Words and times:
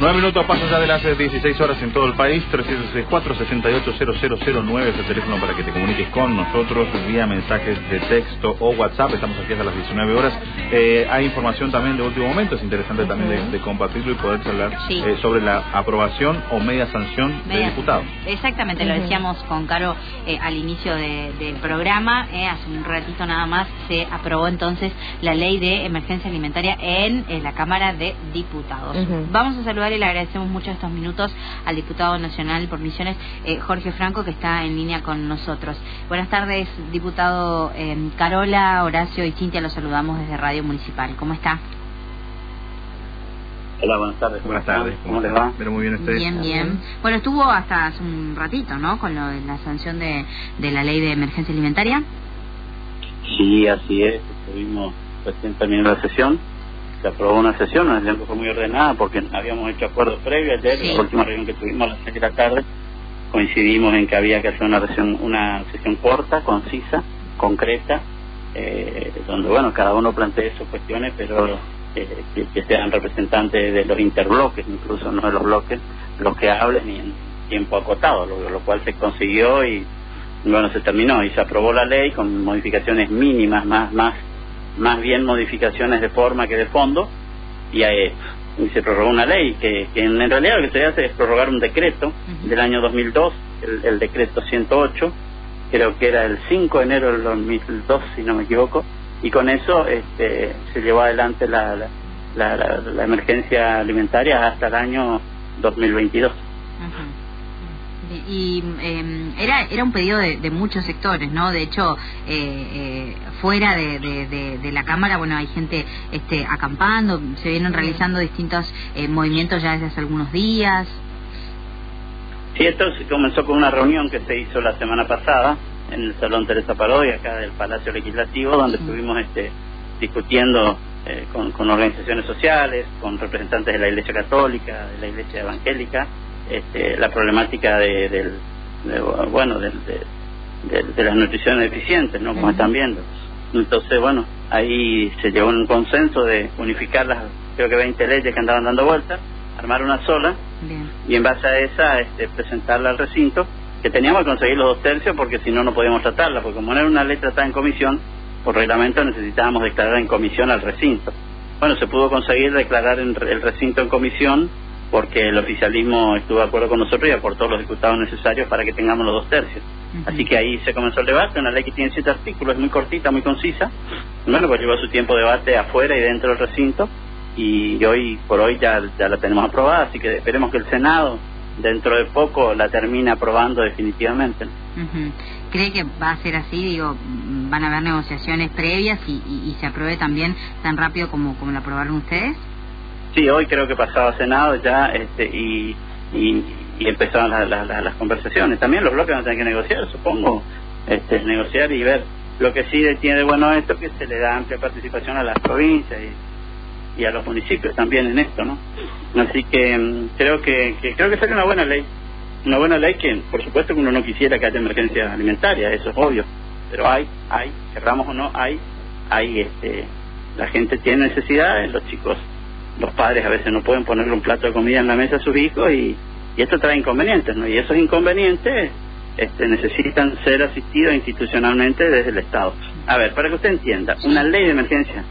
Nueve 0.00 0.18
minutos 0.18 0.46
pasan 0.46 0.70
ya 0.70 0.78
de 0.78 0.86
las 0.86 1.02
16 1.02 1.60
horas 1.60 1.82
en 1.82 1.92
todo 1.92 2.06
el 2.06 2.14
país. 2.14 2.44
364-680009 2.52 4.82
es 4.82 4.96
el 4.96 5.06
teléfono 5.06 5.40
para 5.40 5.56
que 5.56 5.64
te 5.64 5.72
comuniques 5.72 6.06
con 6.10 6.36
nosotros 6.36 6.86
vía 7.08 7.26
mensajes 7.26 7.76
de 7.90 7.98
texto 7.98 8.54
o 8.60 8.70
WhatsApp. 8.70 9.14
Estamos 9.14 9.36
aquí 9.40 9.54
hasta 9.54 9.64
las 9.64 9.74
19 9.74 10.14
horas. 10.14 10.32
Eh, 10.70 11.04
hay 11.10 11.24
información 11.24 11.72
también 11.72 11.96
de 11.96 12.04
último 12.04 12.28
momento. 12.28 12.54
Es 12.54 12.62
interesante 12.62 13.06
también 13.06 13.50
de, 13.50 13.58
compartirlo 13.58 14.12
y 14.12 14.14
poder 14.14 14.40
hablar 14.46 14.78
eh, 14.88 15.16
sobre 15.20 15.40
la 15.40 15.64
aprobación 15.72 16.44
o 16.52 16.60
media 16.60 16.86
sanción 16.92 17.42
de 17.48 17.64
diputados. 17.64 18.04
Exactamente, 18.24 18.84
lo 18.84 18.94
decíamos 18.94 19.36
con 19.48 19.66
Caro 19.66 19.96
eh, 20.28 20.38
al 20.40 20.56
inicio 20.56 20.94
del 20.94 21.56
programa. 21.60 22.20
hace 22.20 22.70
un 22.70 22.84
ratito 22.84 23.26
nada 23.26 23.46
más 23.46 23.66
se 23.88 24.06
aprobó 24.12 24.46
entonces 24.46 24.92
la 25.22 25.34
ley 25.34 25.58
de 25.58 25.86
emergencia 25.86 26.30
alimentaria 26.30 26.78
en 26.80 27.24
la 27.42 27.52
Cámara 27.54 27.94
de 27.94 28.14
Diputados. 28.32 28.96
Vamos 29.32 29.58
a 29.58 29.64
saludar 29.64 29.87
le 29.96 30.04
agradecemos 30.04 30.48
mucho 30.48 30.70
estos 30.70 30.90
minutos 30.90 31.32
al 31.64 31.76
diputado 31.76 32.18
nacional 32.18 32.68
por 32.68 32.80
Misiones, 32.80 33.16
eh, 33.44 33.58
Jorge 33.60 33.92
Franco, 33.92 34.24
que 34.24 34.32
está 34.32 34.64
en 34.64 34.76
línea 34.76 35.02
con 35.02 35.28
nosotros. 35.28 35.76
Buenas 36.08 36.28
tardes, 36.28 36.68
diputado 36.92 37.72
eh, 37.74 38.10
Carola, 38.18 38.84
Horacio 38.84 39.24
y 39.24 39.32
Cintia, 39.32 39.60
los 39.60 39.72
saludamos 39.72 40.18
desde 40.18 40.36
Radio 40.36 40.62
Municipal. 40.62 41.14
¿Cómo 41.16 41.32
está? 41.32 41.58
Hola, 43.80 43.96
buenas 43.96 44.18
tardes. 44.18 44.44
Buenas 44.44 44.66
tardes. 44.66 44.94
¿Cómo, 45.04 45.20
les 45.20 45.32
va? 45.32 45.52
Pero 45.56 45.70
muy 45.70 45.82
bien 45.82 45.94
ustedes. 45.94 46.18
Bien, 46.18 46.40
bien. 46.42 46.80
Bueno, 47.00 47.18
estuvo 47.18 47.44
hasta 47.44 47.86
hace 47.86 48.02
un 48.02 48.34
ratito, 48.36 48.76
¿no? 48.76 48.98
Con 48.98 49.14
lo 49.14 49.28
de 49.28 49.40
la 49.42 49.56
sanción 49.58 50.00
de, 50.00 50.24
de 50.58 50.70
la 50.72 50.82
ley 50.82 51.00
de 51.00 51.12
emergencia 51.12 51.52
alimentaria. 51.52 52.02
Sí, 53.36 53.68
así 53.68 54.02
es. 54.02 54.20
Estuvimos 54.46 54.92
recién 55.24 55.54
terminando 55.54 55.94
la 55.94 56.00
sesión 56.00 56.40
se 57.00 57.08
aprobó 57.08 57.38
una 57.38 57.56
sesión, 57.56 57.88
una 57.88 57.98
sesión 57.98 58.18
que 58.18 58.26
fue 58.26 58.36
muy 58.36 58.48
ordenada 58.48 58.94
porque 58.94 59.22
habíamos 59.32 59.70
hecho 59.70 59.86
acuerdos 59.86 60.18
previos 60.24 60.58
ayer, 60.58 60.80
en 60.82 60.94
la 60.94 61.00
última 61.02 61.24
reunión 61.24 61.46
que 61.46 61.54
tuvimos 61.54 61.88
a 61.88 61.90
las 61.90 61.98
6 62.04 62.14
de 62.14 62.20
la 62.20 62.30
tarde, 62.30 62.64
coincidimos 63.30 63.94
en 63.94 64.06
que 64.06 64.16
había 64.16 64.42
que 64.42 64.48
hacer 64.48 64.62
una 64.64 64.86
sesión, 64.86 65.18
una 65.20 65.64
sesión 65.72 65.96
corta, 65.96 66.40
concisa, 66.40 67.02
concreta, 67.36 68.00
eh, 68.54 69.12
donde 69.26 69.48
bueno, 69.48 69.72
cada 69.72 69.94
uno 69.94 70.12
plantee 70.12 70.52
sus 70.56 70.66
cuestiones, 70.68 71.12
pero 71.16 71.58
eh, 71.94 72.24
que, 72.52 72.62
sean 72.64 72.90
representantes 72.90 73.72
de 73.72 73.84
los 73.84 73.98
interbloques, 73.98 74.66
incluso 74.68 75.12
no 75.12 75.22
de 75.22 75.32
los 75.32 75.42
bloques, 75.42 75.80
los 76.18 76.36
que 76.36 76.50
hablen 76.50 76.88
y 76.88 76.96
en 76.96 77.12
tiempo 77.48 77.76
acotado, 77.76 78.26
lo, 78.26 78.50
lo 78.50 78.60
cual 78.60 78.82
se 78.84 78.94
consiguió 78.94 79.64
y 79.64 79.86
bueno, 80.44 80.70
se 80.70 80.80
terminó 80.80 81.22
y 81.24 81.30
se 81.30 81.40
aprobó 81.40 81.72
la 81.72 81.84
ley 81.84 82.12
con 82.12 82.44
modificaciones 82.44 83.10
mínimas, 83.10 83.64
más, 83.64 83.92
más 83.92 84.14
más 84.78 85.00
bien 85.00 85.24
modificaciones 85.24 86.00
de 86.00 86.08
forma 86.08 86.46
que 86.46 86.56
de 86.56 86.66
fondo, 86.66 87.08
y, 87.72 87.82
eh, 87.82 88.12
se 88.72 88.82
prorrogó 88.82 89.10
una 89.10 89.26
ley 89.26 89.54
que, 89.54 89.88
en, 89.94 90.18
realidad 90.18 90.56
lo 90.56 90.62
que 90.62 90.78
se 90.78 90.84
hace 90.84 91.04
es 91.06 91.12
prorrogar 91.12 91.48
un 91.48 91.60
decreto 91.60 92.12
del 92.42 92.58
año 92.58 92.80
2002, 92.80 93.32
el, 93.84 93.98
decreto 93.98 94.40
108, 94.40 95.12
creo 95.70 95.98
que 95.98 96.08
era 96.08 96.24
el 96.24 96.38
5 96.48 96.78
de 96.78 96.84
enero 96.84 97.12
del 97.12 97.22
2002, 97.22 98.02
si 98.16 98.22
no 98.22 98.34
me 98.34 98.44
equivoco, 98.44 98.84
y 99.22 99.30
con 99.30 99.48
eso 99.48 99.86
este, 99.86 100.54
se 100.72 100.80
llevó 100.80 101.02
adelante 101.02 101.46
la, 101.46 101.76
la, 102.36 102.56
la, 102.56 103.04
emergencia 103.04 103.78
alimentaria 103.78 104.46
hasta 104.46 104.68
el 104.68 104.74
año 104.74 105.20
2022 105.60 106.32
y 108.28 108.62
eh, 108.80 109.32
era 109.38 109.62
era 109.70 109.84
un 109.84 109.92
pedido 109.92 110.18
de, 110.18 110.50
muchos 110.50 110.84
sectores 110.84 111.30
no 111.30 111.50
de 111.50 111.62
hecho 111.62 111.96
eh, 112.26 112.66
eh, 112.72 113.16
fuera 113.40 113.76
de, 113.76 113.98
de, 114.60 114.72
la 114.72 114.84
cámara 114.84 115.16
bueno 115.18 115.36
hay 115.36 115.46
gente 115.48 115.84
este 116.12 116.46
acampando 116.48 117.20
se 117.36 117.50
vienen 117.50 117.72
realizando 117.72 118.18
distintos 118.18 118.72
eh, 118.94 119.08
movimientos 119.08 119.62
ya 119.62 119.72
desde 119.72 119.86
hace 119.86 120.00
algunos 120.00 120.32
días. 120.32 120.86
Sí 122.56 122.66
esto 122.66 122.84
comenzó 123.08 123.44
con 123.44 123.56
una 123.56 123.70
reunión 123.70 124.10
que 124.10 124.20
se 124.20 124.38
hizo 124.38 124.60
la 124.60 124.76
semana 124.78 125.06
pasada 125.06 125.56
en 125.90 126.02
el 126.02 126.14
salón 126.18 126.46
Teresa 126.46 126.74
Parodi 126.74 127.10
acá 127.10 127.36
del 127.36 127.52
Palacio 127.52 127.92
Legislativo 127.92 128.56
donde 128.56 128.78
estuvimos 128.78 129.18
este 129.18 129.50
discutiendo 130.00 130.78
con, 131.32 131.52
con 131.52 131.70
organizaciones 131.70 132.26
sociales 132.26 132.86
con 133.00 133.18
representantes 133.18 133.72
de 133.72 133.78
la 133.78 133.88
Iglesia 133.88 134.12
Católica 134.12 134.88
de 134.88 134.98
la 135.00 135.06
Iglesia 135.06 135.40
Evangélica 135.40 136.06
este, 136.50 136.96
la 136.96 137.10
problemática 137.10 137.78
de, 137.78 138.08
del, 138.08 138.32
bueno, 139.30 139.58
de, 139.58 139.70
de, 140.70 141.04
las 141.04 141.14
nutriciones 141.14 141.70
deficientes, 141.70 142.20
¿no? 142.20 142.34
Como 142.34 142.50
están 142.50 142.72
viendo. 142.72 143.00
Entonces, 143.54 144.00
bueno, 144.00 144.24
ahí 144.50 145.12
se 145.22 145.30
llegó 145.30 145.48
a 145.48 145.50
un 145.50 145.66
consenso 145.66 146.24
de 146.24 146.50
unificar 146.58 147.06
las, 147.06 147.24
creo 147.56 147.68
que 147.68 147.76
20 147.76 148.06
leyes 148.06 148.34
que 148.34 148.40
andaban 148.40 148.64
dando 148.64 148.84
vueltas, 148.84 149.20
armar 149.58 149.82
una 149.82 150.04
sola 150.04 150.34
y 151.08 151.14
en 151.14 151.22
base 151.22 151.46
a 151.46 151.58
esa 151.60 152.00
este, 152.00 152.28
presentarla 152.28 152.90
al 152.90 152.98
recinto, 152.98 153.46
que 153.82 153.90
teníamos 153.90 154.20
que 154.20 154.30
conseguir 154.30 154.56
los 154.56 154.74
dos 154.74 154.82
tercios 154.82 155.16
porque 155.16 155.38
si 155.38 155.50
no, 155.50 155.62
no 155.64 155.72
podíamos 155.72 156.02
tratarla, 156.02 156.42
porque 156.42 156.56
como 156.56 156.72
no 156.72 156.80
era 156.80 156.88
una 156.88 157.04
ley 157.04 157.16
tratada 157.16 157.46
en 157.46 157.52
comisión, 157.52 158.00
por 158.44 158.54
reglamento 158.54 159.04
necesitábamos 159.04 159.62
declarar 159.62 159.96
en 159.98 160.06
comisión 160.06 160.50
al 160.50 160.60
recinto. 160.60 161.12
Bueno, 161.60 161.76
se 161.76 161.86
pudo 161.86 162.08
conseguir 162.08 162.52
declarar 162.52 163.00
en 163.00 163.16
el 163.20 163.42
recinto 163.42 163.80
en 163.80 163.88
comisión 163.88 164.48
porque 164.90 165.28
el 165.28 165.38
oficialismo 165.38 166.16
estuvo 166.16 166.38
de 166.38 166.44
acuerdo 166.44 166.68
con 166.68 166.78
nosotros 166.78 167.08
y 167.08 167.12
aportó 167.12 167.48
los 167.48 167.60
diputados 167.60 167.98
necesarios 167.98 168.48
para 168.48 168.64
que 168.64 168.72
tengamos 168.72 169.04
los 169.06 169.22
dos 169.22 169.30
tercios. 169.30 169.62
Así 170.06 170.24
que 170.24 170.36
ahí 170.36 170.58
se 170.64 170.74
comenzó 170.74 171.00
el 171.00 171.06
debate, 171.06 171.40
una 171.40 171.50
ley 171.50 171.64
que 171.64 171.72
tiene 171.72 171.90
siete 171.92 172.10
artículos, 172.10 172.54
es 172.54 172.60
muy 172.60 172.68
cortita, 172.68 173.10
muy 173.10 173.22
concisa. 173.22 173.70
Bueno, 174.26 174.48
pues 174.48 174.60
llevó 174.60 174.76
su 174.76 174.88
tiempo 174.88 175.14
de 175.14 175.20
debate 175.20 175.56
afuera 175.56 175.96
y 175.96 176.00
dentro 176.00 176.30
del 176.30 176.38
recinto 176.38 176.88
y 177.36 177.82
hoy 177.84 178.18
por 178.26 178.40
hoy 178.40 178.58
ya, 178.58 178.82
ya 178.98 179.08
la 179.08 179.16
tenemos 179.16 179.44
aprobada, 179.44 179.84
así 179.84 179.98
que 179.98 180.16
esperemos 180.16 180.50
que 180.50 180.58
el 180.58 180.66
Senado 180.66 181.18
dentro 181.62 181.96
de 181.96 182.06
poco 182.06 182.54
la 182.54 182.68
termine 182.68 183.10
aprobando 183.10 183.62
definitivamente. 183.62 184.46
¿Cree 185.50 185.72
que 185.72 185.84
va 186.00 186.12
a 186.12 186.16
ser 186.18 186.36
así? 186.36 186.56
Digo, 186.56 186.96
¿van 187.50 187.64
a 187.64 187.68
haber 187.68 187.82
negociaciones 187.82 188.50
previas 188.50 189.00
y, 189.06 189.12
y, 189.12 189.56
se 189.58 189.66
apruebe 189.66 189.96
también 189.96 190.36
tan 190.62 190.76
rápido 190.76 191.10
como, 191.10 191.34
como 191.36 191.52
la 191.52 191.58
aprobaron 191.60 191.96
ustedes? 191.96 192.36
Sí, 193.18 193.28
hoy 193.28 193.46
creo 193.46 193.66
que 193.66 193.74
pasaba 193.74 194.16
Senado 194.16 194.54
ya 194.62 194.92
este, 194.94 195.24
y, 195.24 195.74
y, 196.14 196.44
empezaron 196.78 197.50
las 197.50 197.94
conversaciones. 197.94 198.60
También 198.60 198.84
los 198.84 198.92
bloques 198.92 199.10
van 199.10 199.22
a 199.22 199.24
tener 199.24 199.38
que 199.38 199.44
negociar, 199.44 199.90
supongo, 199.90 200.40
este, 200.86 201.18
negociar 201.24 201.72
y 201.72 201.82
ver. 201.82 202.04
Lo 202.38 202.52
que 202.52 202.62
sí 202.70 202.84
tiene 203.00 203.16
de 203.16 203.22
bueno 203.24 203.52
esto 203.54 203.76
que 203.76 203.90
se 203.98 204.06
le 204.06 204.20
da 204.20 204.36
amplia 204.36 204.58
participación 204.58 205.16
a 205.16 205.24
las 205.24 205.36
provincias 205.40 206.00
y, 206.96 207.04
a 207.04 207.10
los 207.10 207.26
municipios 207.26 207.74
también 207.74 208.06
en 208.06 208.20
esto, 208.20 208.44
¿no? 208.44 208.56
Así 209.20 209.42
que 209.42 209.76
mm, 209.76 210.10
creo 210.16 210.40
que, 210.40 210.76
creo 210.96 211.10
que 211.10 211.16
sería 211.16 211.34
una 211.34 211.44
buena 211.44 211.64
ley, 211.64 211.84
una 212.46 212.58
buena 212.58 212.78
ley 212.78 212.94
que, 212.94 213.20
por 213.32 213.42
supuesto, 213.42 213.74
que 213.74 213.80
uno 213.80 213.90
no 213.90 214.04
quisiera 214.04 214.38
que 214.38 214.46
haya 214.46 214.60
emergencia 214.60 215.12
alimentaria, 215.12 215.72
eso 215.72 215.90
es 215.90 215.96
obvio, 215.96 216.24
pero 216.70 216.88
hay, 216.88 217.08
hay, 217.30 217.50
querramos 217.74 218.06
o 218.06 218.14
no, 218.14 218.30
hay, 218.32 218.60
hay, 219.10 219.40
este, 219.40 219.86
la 220.36 220.46
gente 220.46 220.78
tiene 220.78 221.08
necesidades, 221.08 221.72
los 221.72 221.84
chicos 221.88 222.16
los 222.78 222.92
padres 222.92 223.24
a 223.24 223.28
veces 223.28 223.52
no 223.52 223.62
pueden 223.62 223.84
ponerle 223.84 224.12
un 224.12 224.20
plato 224.20 224.46
de 224.46 224.52
comida 224.52 224.80
en 224.80 224.86
la 224.86 224.96
mesa 224.96 225.16
a 225.16 225.20
sus 225.20 225.36
hijos 225.36 225.72
y, 225.72 225.96
esto 226.36 226.60
trae 226.60 226.78
inconvenientes, 226.78 227.34
¿no? 227.36 227.48
Y 227.48 227.58
esos 227.58 227.76
inconvenientes 227.76 228.70
este, 229.16 229.48
necesitan 229.48 230.16
ser 230.22 230.40
asistidos 230.44 230.94
institucionalmente 230.94 231.90
desde 231.90 232.10
el 232.10 232.18
Estado. 232.18 232.54
A 232.86 232.96
ver, 232.96 233.12
para 233.12 233.28
que 233.28 233.34
usted 233.34 233.48
entienda, 233.50 233.96
una 234.04 234.22
ley 234.22 234.44
de 234.44 234.50
emergencia 234.52 235.02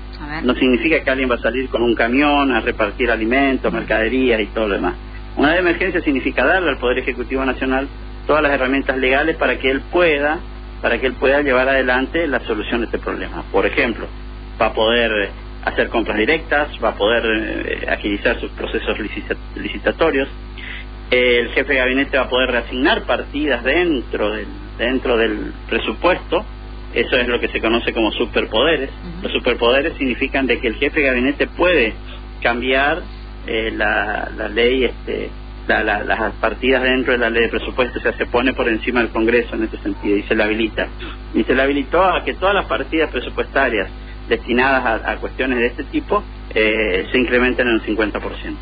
no 0.44 0.56
significa 0.56 1.04
que 1.04 1.10
alguien 1.10 1.30
va 1.30 1.36
a 1.36 1.40
salir 1.40 1.68
con 1.68 1.82
un 1.82 1.96
camión 1.96 2.54
a 2.54 2.62
repartir 2.62 3.12
alimentos, 3.12 3.74
mercaderías 3.74 4.40
y 4.40 4.46
todo 4.48 4.70
lo 4.70 4.76
demás. 4.76 4.96
Una 5.36 5.50
ley 5.50 5.56
de 5.56 5.70
emergencia 5.70 6.02
significa 6.02 6.46
darle 6.46 6.70
al 6.70 6.78
Poder 6.78 7.00
Ejecutivo 7.00 7.44
Nacional 7.44 7.90
todas 8.26 8.42
las 8.42 8.54
herramientas 8.54 8.98
legales 8.98 9.36
para 9.36 9.60
que 9.60 9.70
él 9.70 9.82
pueda 9.92 10.40
para 10.82 11.00
que 11.00 11.08
él 11.08 11.14
pueda 11.14 11.42
llevar 11.42 11.68
adelante 11.68 12.26
la 12.28 12.40
solución 12.42 12.82
de 12.82 12.86
este 12.86 13.00
problema. 13.00 13.44
Por 13.52 13.66
ejemplo, 13.66 14.08
va 14.62 14.68
a 14.68 14.74
poder 14.74 15.32
hacer 15.68 15.90
compras 15.90 16.18
directas, 16.18 16.70
va 16.84 16.90
a 16.90 16.96
poder 16.96 17.24
eh, 17.26 17.88
agilizar 17.90 18.40
sus 18.40 18.52
procesos 18.52 18.98
licitatorios. 19.56 20.28
El 21.10 21.50
jefe 21.50 21.74
de 21.74 21.80
gabinete 21.80 22.18
va 22.18 22.24
a 22.24 22.30
poder 22.30 22.52
reasignar 22.52 23.04
partidas 23.04 23.64
dentro 23.64 24.32
del, 24.32 24.48
dentro 24.78 25.18
del 25.18 25.54
presupuesto. 25.70 26.46
Eso 26.94 27.18
es 27.18 27.28
lo 27.28 27.40
que 27.40 27.48
se 27.50 27.62
conoce 27.62 27.94
como 27.94 28.12
superpoderes. 28.12 28.90
Los 29.22 29.32
superpoderes 29.32 29.94
significan 29.98 30.48
de 30.48 30.60
que 30.60 30.68
el 30.68 30.76
jefe 30.76 31.02
de 31.02 31.08
gabinete 31.08 31.48
puede 31.48 31.94
cambiar 32.42 33.02
eh, 33.46 33.72
la, 33.76 34.30
la, 34.36 34.50
ley, 34.50 34.86
este, 34.86 35.30
las 35.68 36.34
partidas 36.36 36.82
dentro 36.84 37.14
de 37.14 37.20
la 37.20 37.30
ley 37.30 37.44
de 37.44 37.50
presupuesto, 37.50 38.00
o 38.00 38.02
sea, 38.02 38.14
se 38.14 38.26
pone 38.26 38.54
por 38.54 38.68
encima 38.68 39.02
del 39.02 39.10
Congreso 39.10 39.56
en 39.56 39.64
este 39.64 39.78
sentido 39.80 40.18
y 40.18 40.24
se 40.24 40.36
la 40.36 40.46
habilita. 40.46 40.88
Y 41.34 41.44
se 41.44 41.54
le 41.54 41.62
habilitó 41.62 42.04
a 42.04 42.24
que 42.24 42.34
todas 42.34 42.56
las 42.56 42.66
partidas 42.66 43.10
presupuestarias 43.12 43.90
destinadas 44.28 45.02
a, 45.06 45.18
cuestiones 45.18 45.60
de 45.60 45.68
este 45.68 45.84
tipo 45.86 46.24
eh, 46.54 47.08
se 47.12 47.18
incrementen 47.18 47.68
en 47.68 47.74
un 47.76 47.82
50%. 47.82 48.56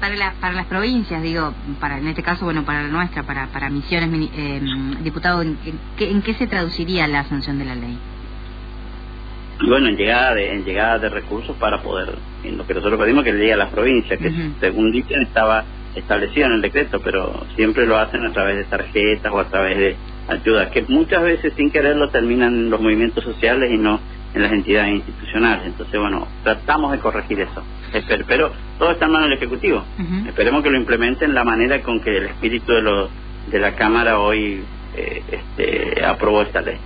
Para, 0.00 0.34
para 0.40 0.54
las 0.54 0.66
provincias, 0.66 1.22
digo, 1.22 1.52
para 1.80 1.98
en 1.98 2.06
este 2.06 2.22
caso, 2.22 2.44
bueno, 2.44 2.64
para 2.64 2.82
la 2.82 2.88
nuestra, 2.88 3.24
para, 3.24 3.48
para 3.48 3.68
Misiones, 3.68 4.30
eh, 4.36 4.60
diputado, 5.02 5.42
¿en, 5.42 5.58
qué, 5.96 6.34
se 6.34 6.46
traduciría 6.46 7.08
la 7.08 7.24
sanción 7.24 7.58
de 7.58 7.64
la 7.64 7.74
ley? 7.74 7.98
Bueno, 9.66 9.88
en 9.88 9.96
llegada 9.96 10.34
de, 10.34 10.54
en 10.54 10.64
llegada 10.64 11.00
de 11.00 11.08
recursos 11.08 11.56
para 11.56 11.82
poder 11.82 12.16
en 12.44 12.56
lo 12.56 12.64
que 12.64 12.74
nosotros 12.74 13.00
pedimos 13.00 13.24
que 13.24 13.32
le 13.32 13.40
llegue 13.40 13.54
a 13.54 13.56
las 13.56 13.70
provincias, 13.70 14.20
que 14.20 14.32
según 14.60 14.92
dicen 14.92 15.22
estaba 15.22 15.64
establecido 15.96 16.46
en 16.46 16.52
el 16.52 16.62
decreto, 16.62 17.00
pero 17.00 17.44
siempre 17.56 17.84
lo 17.84 17.98
hacen 17.98 18.24
a 18.24 18.32
través 18.32 18.56
de 18.56 18.64
tarjetas 18.64 19.32
o 19.32 19.40
a 19.40 19.48
través 19.48 19.76
de 19.78 19.96
ayudas, 20.28 20.70
que 20.70 20.82
muchas 20.82 21.22
veces 21.22 21.52
sin 21.56 21.70
quererlo 21.70 22.08
terminan 22.10 22.54
en 22.54 22.70
los 22.70 22.80
movimientos 22.80 23.24
sociales 23.24 23.70
y 23.72 23.78
no 23.78 24.00
en 24.34 24.42
las 24.42 24.52
entidades 24.52 24.94
institucionales. 24.94 25.66
Entonces, 25.66 26.00
bueno, 26.00 26.26
tratamos 26.42 26.92
de 26.92 26.98
corregir 26.98 27.40
eso. 27.40 27.62
Pero 28.26 28.52
todo 28.78 28.90
está 28.90 29.06
en 29.06 29.12
manos 29.12 29.28
del 29.28 29.38
Ejecutivo. 29.38 29.84
Esperemos 30.26 30.62
que 30.62 30.70
lo 30.70 30.76
implementen 30.76 31.34
la 31.34 31.44
manera 31.44 31.82
con 31.82 32.00
que 32.00 32.16
el 32.16 32.26
espíritu 32.26 32.72
de, 32.72 32.82
lo, 32.82 33.08
de 33.50 33.58
la 33.58 33.74
Cámara 33.74 34.18
hoy 34.18 34.62
eh, 34.96 35.22
este, 35.30 36.04
aprobó 36.04 36.42
esta 36.42 36.60
ley. 36.60 36.76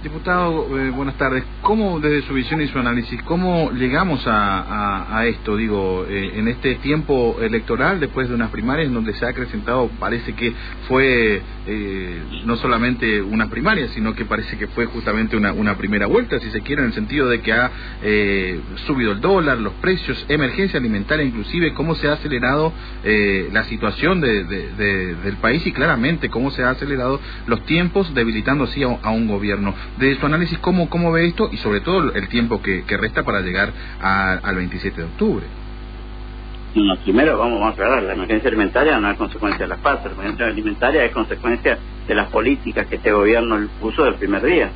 Diputado, 0.00 0.78
eh, 0.78 0.90
buenas 0.90 1.18
tardes. 1.18 1.42
¿Cómo, 1.60 1.98
desde 1.98 2.22
su 2.22 2.32
visión 2.32 2.62
y 2.62 2.68
su 2.68 2.78
análisis, 2.78 3.20
cómo 3.24 3.72
llegamos 3.72 4.22
a, 4.26 5.24
esto? 5.26 5.56
Digo, 5.56 6.06
eh, 6.08 6.34
en 6.36 6.46
este 6.46 6.76
tiempo 6.76 7.36
electoral, 7.40 7.98
después 7.98 8.28
de 8.28 8.34
unas 8.36 8.50
primarias, 8.50 8.86
en 8.86 8.94
donde 8.94 9.12
se 9.14 9.26
ha 9.26 9.30
acrecentado, 9.30 9.90
parece 9.98 10.34
que 10.34 10.54
fue 10.86 11.42
eh, 11.66 12.22
no 12.44 12.54
solamente 12.58 13.20
una 13.20 13.50
primaria, 13.50 13.88
sino 13.88 14.14
que 14.14 14.24
parece 14.24 14.56
que 14.56 14.68
fue 14.68 14.86
justamente 14.86 15.36
una, 15.36 15.52
una 15.52 15.76
primera 15.76 16.06
vuelta, 16.06 16.38
si 16.38 16.48
se 16.52 16.60
quiere, 16.60 16.82
en 16.82 16.88
el 16.88 16.94
sentido 16.94 17.28
de 17.28 17.40
que 17.40 17.52
ha 17.52 17.72
subido 18.86 19.10
el 19.10 19.20
dólar, 19.20 19.58
los 19.58 19.72
precios, 19.74 20.24
emergencia 20.28 20.78
alimentaria, 20.78 21.26
inclusive, 21.26 21.74
cómo 21.74 21.96
se 21.96 22.08
ha 22.08 22.12
acelerado 22.12 22.72
la 23.52 23.64
situación 23.64 24.20
de, 24.20 24.44
del 24.44 25.36
país 25.38 25.66
y 25.66 25.72
claramente 25.72 26.30
cómo 26.30 26.52
se 26.52 26.62
ha 26.62 26.70
acelerado 26.70 27.20
los 27.48 27.64
tiempos, 27.64 28.14
debilitando 28.14 28.64
así 28.64 28.84
a 28.84 29.10
un 29.10 29.26
gobierno 29.26 29.74
de 29.98 30.14
su 30.16 30.26
análisis, 30.26 30.58
¿cómo, 30.58 30.88
cómo 30.88 31.12
ve 31.12 31.26
esto 31.26 31.48
y 31.50 31.56
sobre 31.58 31.80
todo 31.80 32.12
el 32.12 32.28
tiempo 32.28 32.62
que, 32.62 32.84
resta 32.96 33.22
para 33.24 33.40
llegar 33.40 33.72
al 34.00 34.56
27 34.56 35.00
de 35.00 35.06
octubre? 35.06 35.46
primero 37.04 37.38
vamos, 37.38 37.62
a 37.62 37.68
aclarar, 37.70 38.02
la 38.04 38.12
emergencia 38.12 38.48
alimentaria 38.48 39.00
no 39.00 39.10
es 39.10 39.18
consecuencia 39.18 39.64
de 39.64 39.68
las 39.68 39.80
PAS, 39.80 40.04
la 40.04 40.12
emergencia 40.12 40.46
alimentaria 40.46 41.04
es 41.04 41.12
consecuencia 41.12 41.78
de 42.06 42.14
las 42.14 42.28
políticas 42.28 42.86
que 42.86 42.96
este 42.96 43.10
gobierno 43.10 43.68
puso 43.80 44.04
del 44.04 44.14
primer 44.14 44.42
día. 44.44 44.70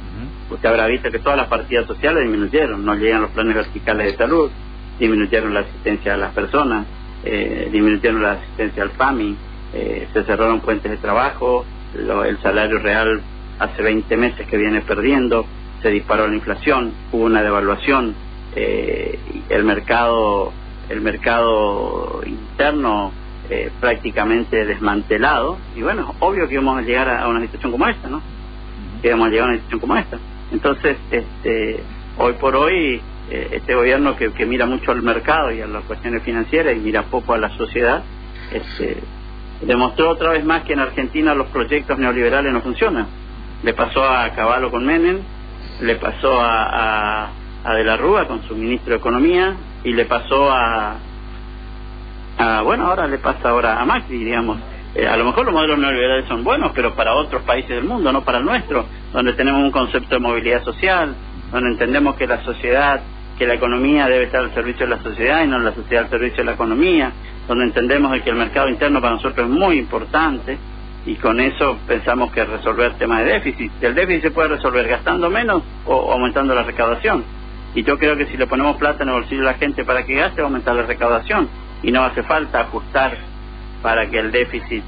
Usted 0.51 0.69
habrá 0.69 0.87
visto 0.87 1.11
que 1.11 1.21
todas 1.21 1.39
las 1.39 1.47
partidas 1.47 1.87
sociales 1.87 2.25
disminuyeron, 2.25 2.85
no 2.85 2.95
llegan 2.95 3.23
los 3.23 3.31
planes 3.31 3.55
verticales 3.55 4.13
de 4.13 4.19
salud, 4.19 4.51
disminuyeron 4.99 5.55
la 5.55 5.61
asistencia 5.61 6.15
a 6.15 6.17
las 6.17 6.33
personas, 6.33 6.87
eh, 7.25 7.69
disminuyeron 7.71 8.23
la 8.23 8.33
asistencia 8.33 8.83
al 8.83 8.91
FAMI, 8.91 9.37
eh, 9.75 10.09
se 10.13 10.25
cerraron 10.25 10.61
puentes 10.61 10.91
de 10.91 10.97
trabajo, 10.99 11.65
el 11.95 12.39
salario 12.39 12.79
real 12.79 13.21
hace 13.63 13.83
20 13.83 14.17
meses 14.17 14.47
que 14.47 14.57
viene 14.57 14.81
perdiendo, 14.81 15.47
se 15.83 15.91
disparó 15.91 16.27
la 16.27 16.35
inflación, 16.35 16.93
hubo 17.13 17.25
una 17.25 17.43
devaluación, 17.43 18.15
eh, 18.55 19.19
el 19.49 19.65
mercado 19.65 20.53
el 20.89 21.01
mercado 21.01 22.23
interno 22.27 23.13
eh, 23.49 23.71
prácticamente 23.81 24.65
desmantelado 24.67 25.57
y 25.77 25.83
bueno, 25.83 26.15
obvio 26.19 26.49
que 26.49 26.55
íbamos 26.55 26.79
a 26.79 26.83
llegar 26.83 27.09
a, 27.09 27.29
una 27.29 27.41
situación 27.41 27.73
como 27.73 27.87
esta, 27.87 28.09
¿no? 28.09 28.21
Que 29.01 29.09
íbamos 29.09 29.29
a 29.29 29.31
llegar 29.31 29.47
a 29.47 29.49
una 29.49 29.57
situación 29.57 29.81
como 29.81 29.97
esta. 29.97 30.19
Entonces, 30.51 30.97
este, 31.11 31.83
hoy 32.19 32.35
por 32.35 32.57
hoy, 32.57 33.01
eh, 33.31 33.49
este 33.53 33.75
gobierno 33.75 34.17
que, 34.17 34.33
que, 34.33 34.45
mira 34.45 34.67
mucho 34.67 34.91
al 34.91 35.03
mercado 35.03 35.51
y 35.53 35.61
a 35.61 35.67
las 35.67 35.85
cuestiones 35.85 36.23
financieras 36.23 36.77
y 36.77 36.81
mira 36.81 37.05
poco 37.05 37.33
a 37.33 37.39
la 37.39 37.49
sociedad, 37.57 38.03
este, 38.53 38.99
demostró 39.63 40.11
otra 40.11 40.33
vez 40.33 40.45
más 40.45 40.65
que 40.65 40.75
en 40.75 40.81
Argentina 40.81 41.35
los 41.35 41.47
proyectos 41.49 41.99
neoliberales 41.99 42.53
no 42.53 42.61
funcionan 42.61 43.22
le 43.63 43.75
pasó 43.75 44.05
a 44.05 44.31
Caballo 44.31 44.71
con 44.71 44.85
Menem, 44.85 45.21
le 45.81 45.97
pasó 45.97 46.41
a, 46.41 47.31
a, 47.65 47.75
De 47.75 47.85
la 47.85 47.97
Rúa 47.97 48.27
con 48.27 48.43
su 48.43 48.57
ministro 48.57 48.93
de 48.93 48.99
Economía 48.99 49.55
y 49.85 49.93
le 49.93 50.05
pasó 50.05 50.51
a, 50.51 50.97
a 52.39 52.63
bueno, 52.63 52.87
ahora 52.87 53.07
le 53.07 53.19
pasa 53.19 53.51
ahora 53.51 53.81
a 53.81 53.85
Macri, 53.85 54.19
digamos. 54.19 54.59
Eh, 54.95 55.07
a 55.07 55.17
lo 55.17 55.25
mejor 55.25 55.47
los 55.47 55.55
modelos 55.55 55.79
neoliberales 55.79 56.27
son 56.27 56.45
buenos, 56.45 56.73
pero 56.75 56.95
para 56.95 57.15
otros 57.15 57.43
países 57.43 57.71
del 57.71 57.85
mundo, 57.85 58.13
no 58.13 58.23
para 58.25 58.39
el 58.39 58.45
nuestro, 58.45 58.85
donde 59.13 59.33
tenemos 59.33 59.63
un 59.63 59.71
concepto 59.71 60.17
de 60.17 60.21
movilidad 60.21 60.63
social, 60.65 61.15
donde 61.51 61.71
entendemos 61.71 62.17
que 62.17 62.27
la 62.27 62.43
sociedad, 62.45 63.01
que 63.39 63.47
la 63.47 63.55
economía 63.55 64.07
debe 64.07 64.25
estar 64.25 64.41
al 64.41 64.53
servicio 64.55 64.87
de 64.87 64.97
la 64.97 65.03
sociedad 65.03 65.45
y 65.45 65.47
no 65.47 65.59
la 65.61 65.73
sociedad 65.73 66.05
al 66.05 66.11
servicio 66.11 66.39
de 66.39 66.45
la 66.45 66.53
economía, 66.53 67.13
donde 67.49 67.65
entendemos 67.65 68.21
que 68.21 68.31
el 68.31 68.37
mercado 68.37 68.69
interno 68.69 69.01
para 69.01 69.15
nosotros 69.15 69.47
es 69.47 69.53
muy 69.53 69.79
importante 69.79 70.59
y 71.05 71.17
con 71.17 71.41
eso 71.41 71.79
pensamos 71.87 72.33
que 72.33 72.45
resolver 72.45 72.95
temas 72.95 73.25
de 73.25 73.33
déficit. 73.33 73.73
El 73.83 73.95
déficit 73.95 74.23
se 74.23 74.31
puede 74.31 74.49
resolver 74.49 74.87
gastando 74.87 75.31
menos 75.31 75.63
o 75.85 76.13
aumentando 76.13 76.55
la 76.55 76.63
recaudación. 76.63 77.25
Y 77.75 77.83
yo 77.83 77.99
creo 77.99 78.17
que 78.17 78.27
si 78.27 78.37
le 78.37 78.47
ponemos 78.47 78.77
plata 78.77 79.03
en 79.03 79.09
el 79.09 79.15
bolsillo 79.17 79.41
de 79.41 79.47
la 79.47 79.55
gente 79.55 79.85
para 79.85 80.05
que 80.05 80.15
gaste, 80.15 80.43
va 80.43 80.47
a 80.47 80.51
aumentar 80.51 80.77
la 80.77 80.83
recaudación. 80.83 81.49
Y 81.83 81.91
no 81.91 82.05
hace 82.05 82.23
falta 82.23 82.61
ajustar 82.61 83.17
para 83.83 84.09
que 84.09 84.19
el 84.19 84.31
déficit 84.31 84.85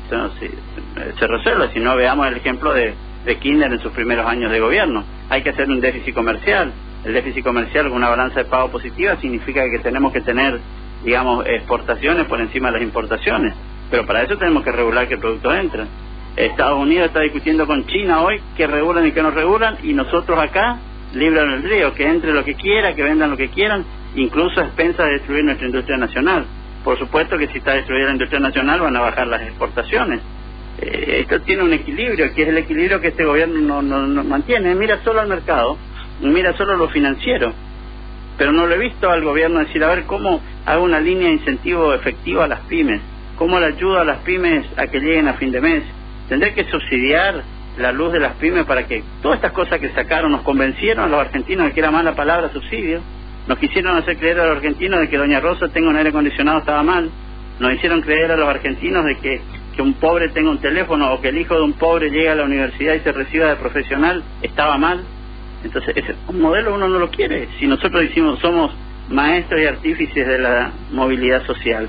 se, 1.19 1.27
resuelva. 1.27 1.69
Si 1.73 1.81
no, 1.81 1.97
veamos 1.97 2.29
el 2.29 2.37
ejemplo 2.37 2.73
de, 2.73 2.95
de 3.25 3.39
en 3.43 3.81
sus 3.81 3.93
primeros 3.93 4.27
años 4.27 4.53
de 4.53 4.61
gobierno. 4.61 5.03
Hay 5.31 5.43
que 5.43 5.51
hacer 5.51 5.69
un 5.69 5.81
déficit 5.81 6.15
comercial. 6.15 6.73
El 7.05 7.15
déficit 7.15 7.43
comercial 7.43 7.89
con 7.89 7.97
una 7.97 8.09
balanza 8.09 8.41
de 8.41 8.45
pago 8.45 8.71
positiva 8.71 9.17
significa 9.17 9.69
que 9.69 9.81
tenemos 9.81 10.13
que 10.13 10.21
tener, 10.21 10.61
digamos, 11.05 11.45
exportaciones 11.47 12.27
por 12.27 12.41
encima 12.41 12.69
de 12.69 12.75
las 12.75 12.83
importaciones. 12.83 13.55
Pero 13.91 14.07
para 14.07 14.23
eso 14.23 14.37
tenemos 14.37 14.63
que 14.63 14.73
regular 14.73 15.09
que 15.09 15.15
el 15.15 15.21
producto 15.21 15.53
entre. 15.55 15.85
Estados 16.37 16.81
Unidos 16.81 17.07
está 17.09 17.21
discutiendo 17.21 17.67
con 17.67 17.87
China 17.87 18.23
hoy 18.23 18.41
qué 18.57 18.67
regulan 18.67 19.07
y 19.07 19.13
qué 19.13 19.23
no 19.23 19.31
regulan 19.31 19.79
y 19.83 19.93
nosotros 19.93 20.39
acá 20.39 20.79
libran 21.15 21.51
el 21.51 21.63
río, 21.63 21.95
que 21.95 22.09
entre 22.09 22.33
lo 22.33 22.45
que 22.45 22.55
quiera, 22.55 22.95
que 22.95 23.03
vendan 23.03 23.31
lo 23.31 23.37
que 23.37 23.49
quieran, 23.49 23.85
incluso 24.17 24.61
a 24.61 24.65
expensas 24.65 25.07
de 25.07 25.13
destruir 25.13 25.45
nuestra 25.45 25.67
industria 25.67 25.97
nacional. 25.97 26.45
Por 26.83 26.99
supuesto 26.99 27.39
que 27.39 27.47
si 27.49 27.59
está 27.59 27.75
destruida 27.75 28.07
la 28.07 28.13
industria 28.13 28.41
nacional 28.41 28.81
van 28.81 28.97
a 28.97 29.01
bajar 29.01 29.29
las 29.29 29.43
exportaciones. 29.43 30.21
Eh, 30.81 31.21
esto 31.21 31.41
tiene 31.43 31.63
un 31.63 31.73
equilibrio, 31.73 32.35
que 32.35 32.43
es 32.43 32.49
el 32.49 32.59
equilibrio 32.59 33.01
que 33.01 33.09
este 33.09 33.25
gobierno 33.25 33.81
no, 33.81 34.07
no, 34.07 34.25
mantiene. 34.25 34.75
Mira 34.75 35.03
solo 35.05 35.21
al 35.21 35.29
mercado, 35.29 35.79
mira 36.21 36.53
solo 36.57 36.77
lo 36.77 36.89
financiero. 36.89 37.53
Pero 38.37 38.51
no 38.51 38.67
lo 38.67 38.75
he 38.75 38.79
visto 38.79 39.09
al 39.09 39.23
gobierno 39.23 39.61
decir, 39.61 39.85
a 39.85 39.89
ver, 39.89 40.05
¿cómo 40.05 40.43
hago 40.67 40.83
una 40.83 40.99
línea 40.99 41.29
de 41.29 41.35
incentivo 41.35 41.95
efectiva 41.95 42.45
a 42.45 42.49
las 42.49 42.61
pymes? 42.63 43.01
¿Cómo 43.37 43.61
le 43.61 43.67
ayudo 43.67 44.01
a 44.01 44.05
las 44.05 44.19
pymes 44.19 44.67
a 44.77 44.89
que 44.89 44.99
lleguen 44.99 45.29
a 45.29 45.35
fin 45.35 45.53
de 45.53 45.61
mes? 45.61 45.85
Tendré 46.29 46.55
que 46.55 46.65
subsidiar 46.65 47.43
la 47.79 47.93
luz 47.93 48.13
de 48.13 48.21
las 48.21 48.35
pymes 48.37 48.65
para 48.65 48.87
que 48.87 49.03
todas 49.23 49.37
estas 49.37 49.53
cosas 49.53 49.81
que 49.81 49.91
sacaron 49.91 50.33
nos 50.33 50.43
convencieron 50.43 51.05
a 51.05 51.09
los 51.09 51.21
argentinos 51.21 51.67
de 51.67 51.73
que 51.73 51.81
era 51.81 51.91
mala 51.91 52.15
palabra 52.15 52.51
subsidio. 52.53 53.01
Nos 53.47 53.59
quisieron 53.59 53.97
hacer 53.97 54.17
creer 54.17 54.41
a 54.41 54.47
los 54.47 54.57
argentinos 54.57 55.01
de 55.01 55.09
que 55.09 55.19
Doña 55.19 55.41
Rosa 55.41 55.69
tenga 55.69 55.91
un 55.91 55.97
aire 55.97 56.11
acondicionado 56.11 56.61
estaba 56.61 56.83
mal. 56.83 57.11
Nos 57.59 57.75
hicieron 57.75 58.01
creer 58.01 58.33
a 58.33 58.37
los 58.37 58.49
argentinos 58.49 59.05
de 59.05 59.19
que, 59.19 59.41
que 59.77 59.83
un 59.83 59.95
pobre 59.95 60.31
tenga 60.31 60.51
un 60.51 60.59
teléfono 60.59 61.13
o 61.13 61.21
que 61.21 61.29
el 61.29 61.39
hijo 61.39 61.55
de 61.55 61.63
un 61.63 61.75
pobre 61.75 62.11
llegue 62.11 62.31
a 62.31 62.35
la 62.35 62.45
universidad 62.45 62.95
y 62.95 63.01
se 63.01 63.13
reciba 63.13 63.49
de 63.49 63.57
profesional 63.57 64.23
estaba 64.43 64.79
mal. 64.79 65.03
Entonces, 65.63 65.97
ese, 65.97 66.15
un 66.29 66.41
modelo 66.41 66.75
uno 66.75 66.89
no 66.89 66.99
lo 66.99 67.11
quiere. 67.11 67.49
Si 67.59 67.67
nosotros 67.67 68.03
decimos 68.03 68.39
somos 68.39 68.73
maestros 69.09 69.61
y 69.61 69.67
artífices 69.67 70.27
de 70.27 70.39
la 70.39 70.73
movilidad 70.91 71.45
social 71.45 71.89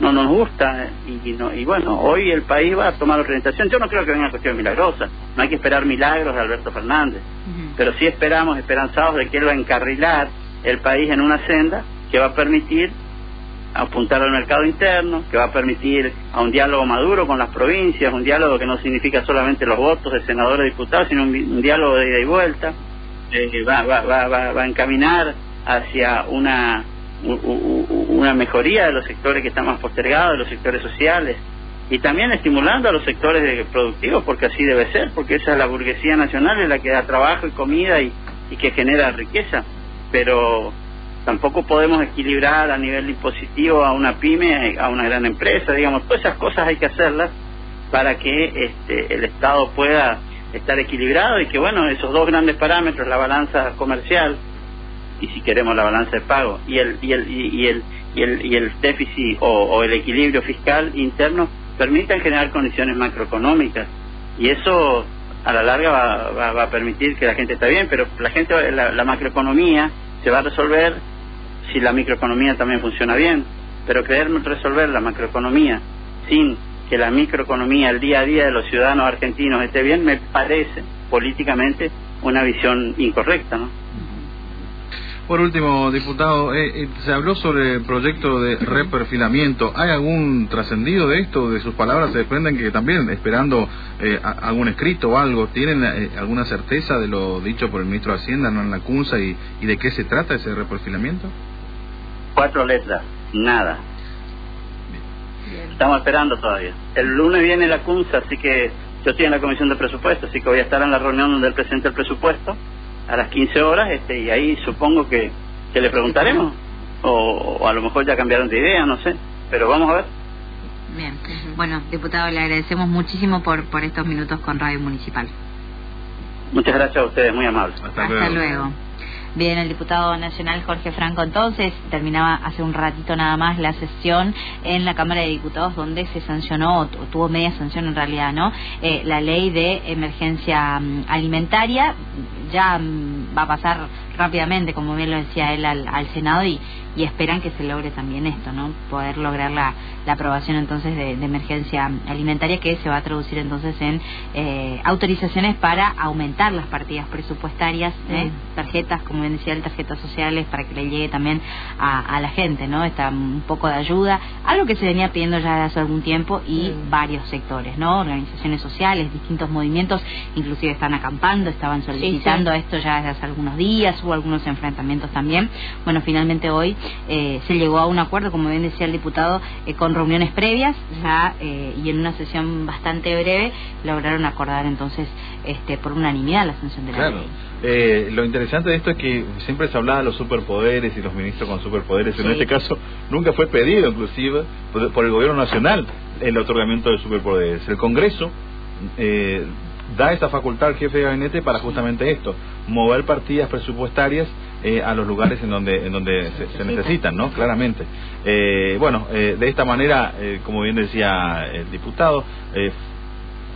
no 0.00 0.12
nos 0.12 0.28
gusta 0.28 0.90
y, 1.24 1.32
no, 1.32 1.54
y 1.54 1.64
bueno, 1.64 1.98
hoy 2.00 2.30
el 2.30 2.42
país 2.42 2.76
va 2.76 2.88
a 2.88 2.92
tomar 2.92 3.20
orientación. 3.20 3.68
Yo 3.70 3.78
no 3.78 3.88
creo 3.88 4.04
que 4.04 4.12
venga 4.12 4.30
cuestión 4.30 4.56
milagrosa, 4.56 5.08
no 5.36 5.42
hay 5.42 5.48
que 5.48 5.54
esperar 5.54 5.86
milagros 5.86 6.34
de 6.34 6.40
Alberto 6.40 6.70
Fernández, 6.70 7.22
pero 7.76 7.92
sí 7.94 8.06
esperamos, 8.06 8.58
esperanzados 8.58 9.16
de 9.16 9.28
que 9.28 9.38
él 9.38 9.46
va 9.46 9.52
a 9.52 9.56
encarrilar 9.56 10.28
el 10.64 10.78
país 10.80 11.10
en 11.10 11.20
una 11.20 11.38
senda 11.46 11.82
que 12.10 12.18
va 12.18 12.26
a 12.26 12.34
permitir 12.34 12.90
apuntar 13.74 14.22
al 14.22 14.30
mercado 14.30 14.64
interno, 14.64 15.22
que 15.30 15.36
va 15.36 15.44
a 15.44 15.52
permitir 15.52 16.12
a 16.32 16.40
un 16.40 16.50
diálogo 16.50 16.86
maduro 16.86 17.26
con 17.26 17.38
las 17.38 17.50
provincias, 17.50 18.12
un 18.12 18.24
diálogo 18.24 18.58
que 18.58 18.66
no 18.66 18.78
significa 18.78 19.24
solamente 19.24 19.66
los 19.66 19.76
votos 19.76 20.12
de 20.12 20.22
senadores 20.22 20.66
y 20.66 20.70
diputados, 20.70 21.08
sino 21.08 21.22
un, 21.24 21.62
diálogo 21.62 21.96
de 21.96 22.08
ida 22.08 22.18
y 22.20 22.24
vuelta, 22.24 22.72
eh, 23.32 23.64
va, 23.68 23.82
va, 23.82 24.02
va, 24.02 24.52
va 24.52 24.62
a 24.62 24.66
encaminar 24.66 25.34
hacia 25.66 26.24
una 26.28 26.84
una 27.22 28.34
mejoría 28.34 28.86
de 28.86 28.92
los 28.92 29.04
sectores 29.04 29.42
que 29.42 29.48
están 29.48 29.66
más 29.66 29.80
postergados, 29.80 30.32
de 30.32 30.38
los 30.38 30.48
sectores 30.48 30.82
sociales, 30.82 31.36
y 31.88 31.98
también 32.00 32.32
estimulando 32.32 32.88
a 32.88 32.92
los 32.92 33.04
sectores 33.04 33.66
productivos, 33.66 34.24
porque 34.24 34.46
así 34.46 34.64
debe 34.64 34.90
ser, 34.92 35.10
porque 35.14 35.36
esa 35.36 35.52
es 35.52 35.58
la 35.58 35.66
burguesía 35.66 36.16
nacional, 36.16 36.60
es 36.60 36.68
la 36.68 36.78
que 36.80 36.90
da 36.90 37.02
trabajo 37.02 37.46
y 37.46 37.50
comida 37.50 38.00
y, 38.00 38.12
que 38.58 38.70
genera 38.70 39.10
riqueza, 39.10 39.64
pero 40.10 40.72
tampoco 41.24 41.64
podemos 41.64 42.02
equilibrar 42.02 42.70
a 42.70 42.78
nivel 42.78 43.10
impositivo 43.10 43.84
a 43.84 43.92
una 43.92 44.14
pyme, 44.18 44.76
a 44.78 44.88
una 44.88 45.04
gran 45.04 45.26
empresa, 45.26 45.72
digamos, 45.72 46.04
todas 46.04 46.20
esas 46.20 46.36
cosas 46.38 46.66
hay 46.66 46.76
que 46.76 46.86
hacerlas 46.86 47.30
para 47.90 48.16
que 48.18 48.46
este, 48.46 49.14
el 49.14 49.24
Estado 49.24 49.70
pueda 49.72 50.18
estar 50.52 50.78
equilibrado 50.78 51.40
y 51.40 51.46
que, 51.46 51.58
bueno, 51.58 51.88
esos 51.88 52.12
dos 52.12 52.26
grandes 52.26 52.56
parámetros, 52.56 53.06
la 53.06 53.16
balanza 53.16 53.72
comercial, 53.76 54.36
y 55.20 55.28
si 55.28 55.40
queremos 55.40 55.74
la 55.74 55.84
balanza 55.84 56.12
de 56.12 56.20
pago 56.22 56.60
y 56.66 56.78
el 56.78 56.98
y 57.02 57.12
el 57.12 57.30
y 57.30 57.66
el 57.66 57.82
y 58.14 58.22
el, 58.22 58.46
y 58.46 58.56
el 58.56 58.72
déficit 58.80 59.36
o, 59.40 59.82
el 59.84 59.92
equilibrio 59.92 60.40
fiscal 60.42 60.92
interno 60.94 61.48
permitan 61.76 62.20
generar 62.20 62.50
condiciones 62.50 62.96
macroeconómicas 62.96 63.86
y 64.38 64.48
eso 64.48 65.04
a 65.44 65.52
la 65.52 65.62
larga 65.62 65.90
va, 65.90 66.52
va, 66.52 66.62
a 66.62 66.70
permitir 66.70 67.16
que 67.16 67.26
la 67.26 67.34
gente 67.34 67.54
esté 67.54 67.68
bien 67.68 67.88
pero 67.90 68.06
la 68.18 68.30
gente 68.30 68.54
la, 68.72 69.04
macroeconomía 69.04 69.90
se 70.24 70.30
va 70.30 70.38
a 70.38 70.42
resolver 70.42 70.94
si 71.72 71.80
la 71.80 71.92
microeconomía 71.92 72.56
también 72.56 72.80
funciona 72.80 73.14
bien, 73.16 73.44
pero 73.86 74.04
querer 74.04 74.30
resolver 74.30 74.88
la 74.88 75.00
macroeconomía 75.00 75.80
sin 76.28 76.56
que 76.88 76.98
la 76.98 77.10
microeconomía, 77.10 77.90
el 77.90 78.00
día 78.00 78.20
a 78.20 78.24
día 78.24 78.44
de 78.46 78.52
los 78.52 78.66
ciudadanos 78.66 79.06
argentinos 79.06 79.62
esté 79.62 79.82
bien, 79.82 80.04
me 80.04 80.16
parece 80.16 80.82
políticamente 81.10 81.90
una 82.22 82.42
visión 82.42 82.94
incorrecta, 82.98 83.56
¿no? 83.56 83.68
Por 85.26 85.40
último, 85.40 85.90
diputado, 85.90 86.54
eh, 86.54 86.82
eh, 86.82 86.88
se 87.04 87.12
habló 87.12 87.34
sobre 87.34 87.74
el 87.74 87.82
proyecto 87.82 88.40
de 88.40 88.56
reperfilamiento. 88.58 89.72
¿Hay 89.74 89.90
algún 89.90 90.46
trascendido 90.48 91.08
de 91.08 91.18
esto? 91.18 91.50
De 91.50 91.58
sus 91.60 91.74
palabras 91.74 92.12
se 92.12 92.18
desprenden 92.18 92.56
que 92.56 92.70
también, 92.70 93.10
esperando 93.10 93.68
eh, 93.98 94.20
algún 94.22 94.68
escrito 94.68 95.08
o 95.10 95.18
algo, 95.18 95.48
¿tienen 95.48 95.82
alguna 96.16 96.44
certeza 96.44 96.98
de 96.98 97.08
lo 97.08 97.40
dicho 97.40 97.68
por 97.72 97.80
el 97.80 97.86
ministro 97.86 98.12
de 98.12 98.18
Hacienda, 98.18 98.52
no 98.52 98.60
en 98.60 98.70
la 98.70 98.78
CUNSA, 98.78 99.18
y, 99.18 99.36
y 99.60 99.66
de 99.66 99.76
qué 99.78 99.90
se 99.90 100.04
trata 100.04 100.34
ese 100.34 100.54
reperfilamiento? 100.54 101.28
Cuatro 102.34 102.64
letras, 102.64 103.02
nada. 103.32 103.78
Estamos 105.72 105.98
esperando 105.98 106.38
todavía. 106.38 106.72
El 106.94 107.08
lunes 107.16 107.42
viene 107.42 107.66
la 107.66 107.80
CUNSA, 107.80 108.18
así 108.18 108.36
que 108.36 108.70
yo 109.04 109.10
estoy 109.10 109.26
en 109.26 109.32
la 109.32 109.40
Comisión 109.40 109.68
de 109.70 109.74
Presupuesto, 109.74 110.26
así 110.26 110.40
que 110.40 110.48
voy 110.48 110.60
a 110.60 110.62
estar 110.62 110.80
en 110.82 110.92
la 110.92 111.00
reunión 111.00 111.32
donde 111.32 111.48
él 111.48 111.54
presenta 111.54 111.88
el 111.88 111.94
presupuesto 111.94 112.56
a 113.08 113.16
las 113.16 113.28
15 113.28 113.62
horas 113.62 113.90
este, 113.90 114.20
y 114.20 114.30
ahí 114.30 114.56
supongo 114.64 115.08
que, 115.08 115.30
que 115.72 115.80
le 115.80 115.90
preguntaremos 115.90 116.52
o, 117.02 117.66
a 117.66 117.72
lo 117.72 117.82
mejor 117.82 118.06
ya 118.06 118.16
cambiaron 118.16 118.48
de 118.48 118.58
idea, 118.58 118.86
no 118.86 118.96
sé, 118.98 119.14
pero 119.50 119.68
vamos 119.68 119.90
a 119.90 119.94
ver. 119.94 120.04
Bien, 120.96 121.18
bueno, 121.56 121.82
diputado, 121.90 122.30
le 122.30 122.40
agradecemos 122.40 122.88
muchísimo 122.88 123.42
por, 123.42 123.64
por 123.64 123.84
estos 123.84 124.06
minutos 124.06 124.40
con 124.40 124.58
Radio 124.58 124.80
Municipal. 124.80 125.28
Muchas 126.52 126.74
gracias 126.74 126.96
a 126.96 127.06
ustedes, 127.06 127.34
muy 127.34 127.44
amables. 127.44 127.80
Hasta, 127.82 128.28
luego. 128.30 128.70
Bien, 129.34 129.58
el 129.58 129.68
diputado 129.68 130.16
nacional 130.16 130.62
Jorge 130.64 130.92
Franco 130.92 131.22
entonces 131.22 131.74
terminaba 131.90 132.36
hace 132.36 132.62
un 132.62 132.72
ratito 132.72 133.14
nada 133.16 133.36
más 133.36 133.58
la 133.58 133.74
sesión 133.74 134.34
en 134.64 134.86
la 134.86 134.94
Cámara 134.94 135.20
de 135.20 135.28
Diputados 135.28 135.76
donde 135.76 136.06
se 136.06 136.22
sancionó, 136.22 136.80
o 136.80 136.86
tuvo 136.86 137.28
media 137.28 137.52
sanción 137.58 137.86
en 137.86 137.94
realidad, 137.94 138.32
¿no? 138.32 138.50
Eh, 138.80 139.02
la 139.04 139.20
ley 139.20 139.50
de 139.50 139.92
emergencia 139.92 140.80
mm, 140.80 141.04
alimentaria 141.08 141.94
ya 142.56 142.68
va 143.36 143.42
a 143.44 143.50
pasar 143.52 143.76
rápidamente, 144.16 144.74
como 144.74 144.94
bien 144.94 145.10
lo 145.10 145.18
decía 145.18 145.52
él, 145.52 145.64
al, 145.64 145.86
al 145.88 146.06
Senado 146.08 146.44
y, 146.44 146.60
y 146.96 147.04
esperan 147.04 147.40
que 147.40 147.50
se 147.50 147.64
logre 147.64 147.90
también 147.90 148.26
esto, 148.26 148.52
¿no? 148.52 148.70
Poder 148.90 149.18
lograr 149.18 149.50
la, 149.50 149.74
la 150.06 150.12
aprobación 150.12 150.56
entonces 150.56 150.96
de, 150.96 151.12
emergencia 151.12 151.90
alimentaria 152.08 152.60
que 152.60 152.76
se 152.76 152.88
va 152.88 152.98
a 152.98 153.02
traducir 153.02 153.38
entonces 153.38 153.74
en 153.80 154.00
eh, 154.34 154.80
autorizaciones 154.84 155.56
para 155.56 155.88
aumentar 155.88 156.52
las 156.52 156.66
partidas 156.66 157.06
presupuestarias, 157.08 157.92
¿eh? 158.08 158.30
tarjetas, 158.54 159.02
como 159.02 159.20
bien 159.20 159.36
decía, 159.36 159.60
tarjetas 159.60 159.98
sociales 159.98 160.46
para 160.50 160.64
que 160.64 160.74
le 160.74 160.88
llegue 160.88 161.08
también 161.08 161.40
a, 161.78 162.20
la 162.20 162.28
gente, 162.30 162.66
¿no? 162.66 162.84
Está 162.84 163.08
un 163.08 163.42
poco 163.46 163.68
de 163.68 163.74
ayuda, 163.74 164.18
algo 164.46 164.64
que 164.64 164.76
se 164.76 164.86
venía 164.86 165.12
pidiendo 165.12 165.38
ya 165.38 165.64
hace 165.64 165.80
algún 165.80 166.00
tiempo 166.02 166.40
y 166.46 166.72
varios 166.88 167.28
sectores, 167.28 167.76
¿no? 167.76 168.00
Organizaciones 168.00 168.62
sociales, 168.62 169.12
distintos 169.12 169.50
movimientos, 169.50 170.00
inclusive 170.34 170.72
están 170.72 170.94
acampando, 170.94 171.50
estaban 171.50 171.82
solicitando 171.82 172.52
esto 172.52 172.78
ya 172.78 172.96
desde 172.96 173.10
hace 173.10 173.26
algunos 173.26 173.56
días, 173.56 174.02
hubo 174.06 174.12
algunos 174.14 174.46
enfrentamientos 174.46 175.10
también. 175.10 175.50
Bueno, 175.84 176.00
finalmente 176.02 176.50
hoy 176.50 176.76
eh, 177.08 177.40
se 177.46 177.54
llegó 177.54 177.78
a 177.78 177.86
un 177.86 177.98
acuerdo, 177.98 178.30
como 178.30 178.48
bien 178.48 178.62
decía 178.62 178.86
el 178.86 178.92
diputado, 178.92 179.40
eh, 179.66 179.74
con 179.74 179.94
reuniones 179.94 180.30
previas 180.30 180.76
ya 181.02 181.34
eh, 181.40 181.74
y 181.82 181.90
en 181.90 181.98
una 181.98 182.12
sesión 182.12 182.66
bastante 182.66 183.14
breve 183.20 183.52
lograron 183.84 184.24
acordar 184.24 184.64
entonces 184.66 185.08
este, 185.44 185.76
por 185.78 185.92
unanimidad 185.92 186.46
la 186.46 186.54
sanción 186.54 186.86
de 186.86 186.92
la 186.92 187.10
ley. 187.10 188.10
lo 188.12 188.24
interesante 188.24 188.70
de 188.70 188.76
esto 188.76 188.90
es 188.90 188.96
que 188.96 189.24
siempre 189.38 189.68
se 189.68 189.76
hablaba 189.76 189.98
de 189.98 190.04
los 190.04 190.16
superpoderes 190.16 190.96
y 190.96 191.02
los 191.02 191.12
ministros 191.12 191.48
con 191.48 191.60
superpoderes. 191.62 192.18
En 192.18 192.30
este 192.30 192.46
caso 192.46 192.78
nunca 193.10 193.32
fue 193.32 193.48
pedido, 193.48 193.90
inclusive, 193.90 194.44
por, 194.72 195.04
el 195.04 195.10
gobierno 195.10 195.36
nacional 195.36 195.86
el 196.20 196.38
otorgamiento 196.38 196.90
de 196.90 196.98
superpoderes. 196.98 197.68
El 197.68 197.76
Congreso 197.76 198.30
da 199.96 200.12
esta 200.12 200.28
facultad 200.28 200.70
al 200.70 200.74
jefe 200.76 200.98
de 200.98 201.04
gabinete 201.04 201.42
para 201.42 201.60
justamente 201.60 202.10
esto, 202.10 202.34
mover 202.68 203.04
partidas 203.04 203.48
presupuestarias 203.48 204.26
eh, 204.64 204.82
a 204.82 204.94
los 204.94 205.06
lugares 205.06 205.40
en 205.42 205.50
donde 205.50 205.86
en 205.86 205.92
donde 205.92 206.30
se, 206.56 206.64
necesitan, 206.64 207.14
¿no? 207.14 207.30
Claramente. 207.30 207.84
Eh, 208.24 208.76
bueno, 208.80 209.06
eh, 209.12 209.36
de 209.38 209.48
esta 209.48 209.64
manera, 209.64 210.14
como 210.44 210.62
bien 210.62 210.76
decía 210.76 211.46
el 211.52 211.70
diputado, 211.70 212.24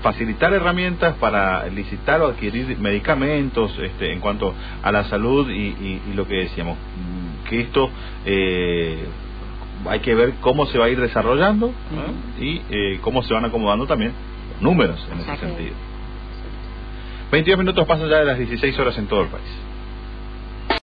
facilitar 0.02 0.52
herramientas 0.52 1.16
para 1.16 1.66
licitar 1.66 2.20
o 2.22 2.28
adquirir 2.28 2.78
medicamentos 2.78 3.76
este, 3.82 4.12
en 4.12 4.20
cuanto 4.20 4.54
a 4.82 4.92
la 4.92 5.04
salud 5.04 5.50
y, 5.50 6.00
lo 6.14 6.26
que 6.26 6.34
decíamos, 6.34 6.76
que 7.48 7.60
esto 7.62 7.90
hay 9.88 10.00
que 10.00 10.14
ver 10.14 10.34
cómo 10.40 10.66
se 10.66 10.78
va 10.78 10.84
a 10.84 10.88
ir 10.90 11.00
desarrollando 11.00 11.72
y 12.38 12.60
cómo 12.98 13.22
se 13.22 13.34
van 13.34 13.46
acomodando 13.46 13.86
también 13.86 14.12
números 14.60 15.06
en 15.10 15.20
ese 15.20 15.36
sentido. 15.38 15.89
22 17.30 17.58
minutos 17.58 17.86
pasan 17.86 18.08
ya 18.08 18.18
de 18.18 18.24
las 18.24 18.38
16 18.38 18.78
horas 18.78 18.98
en 18.98 19.06
todo 19.06 19.22
el 19.22 19.28
país. 19.28 19.69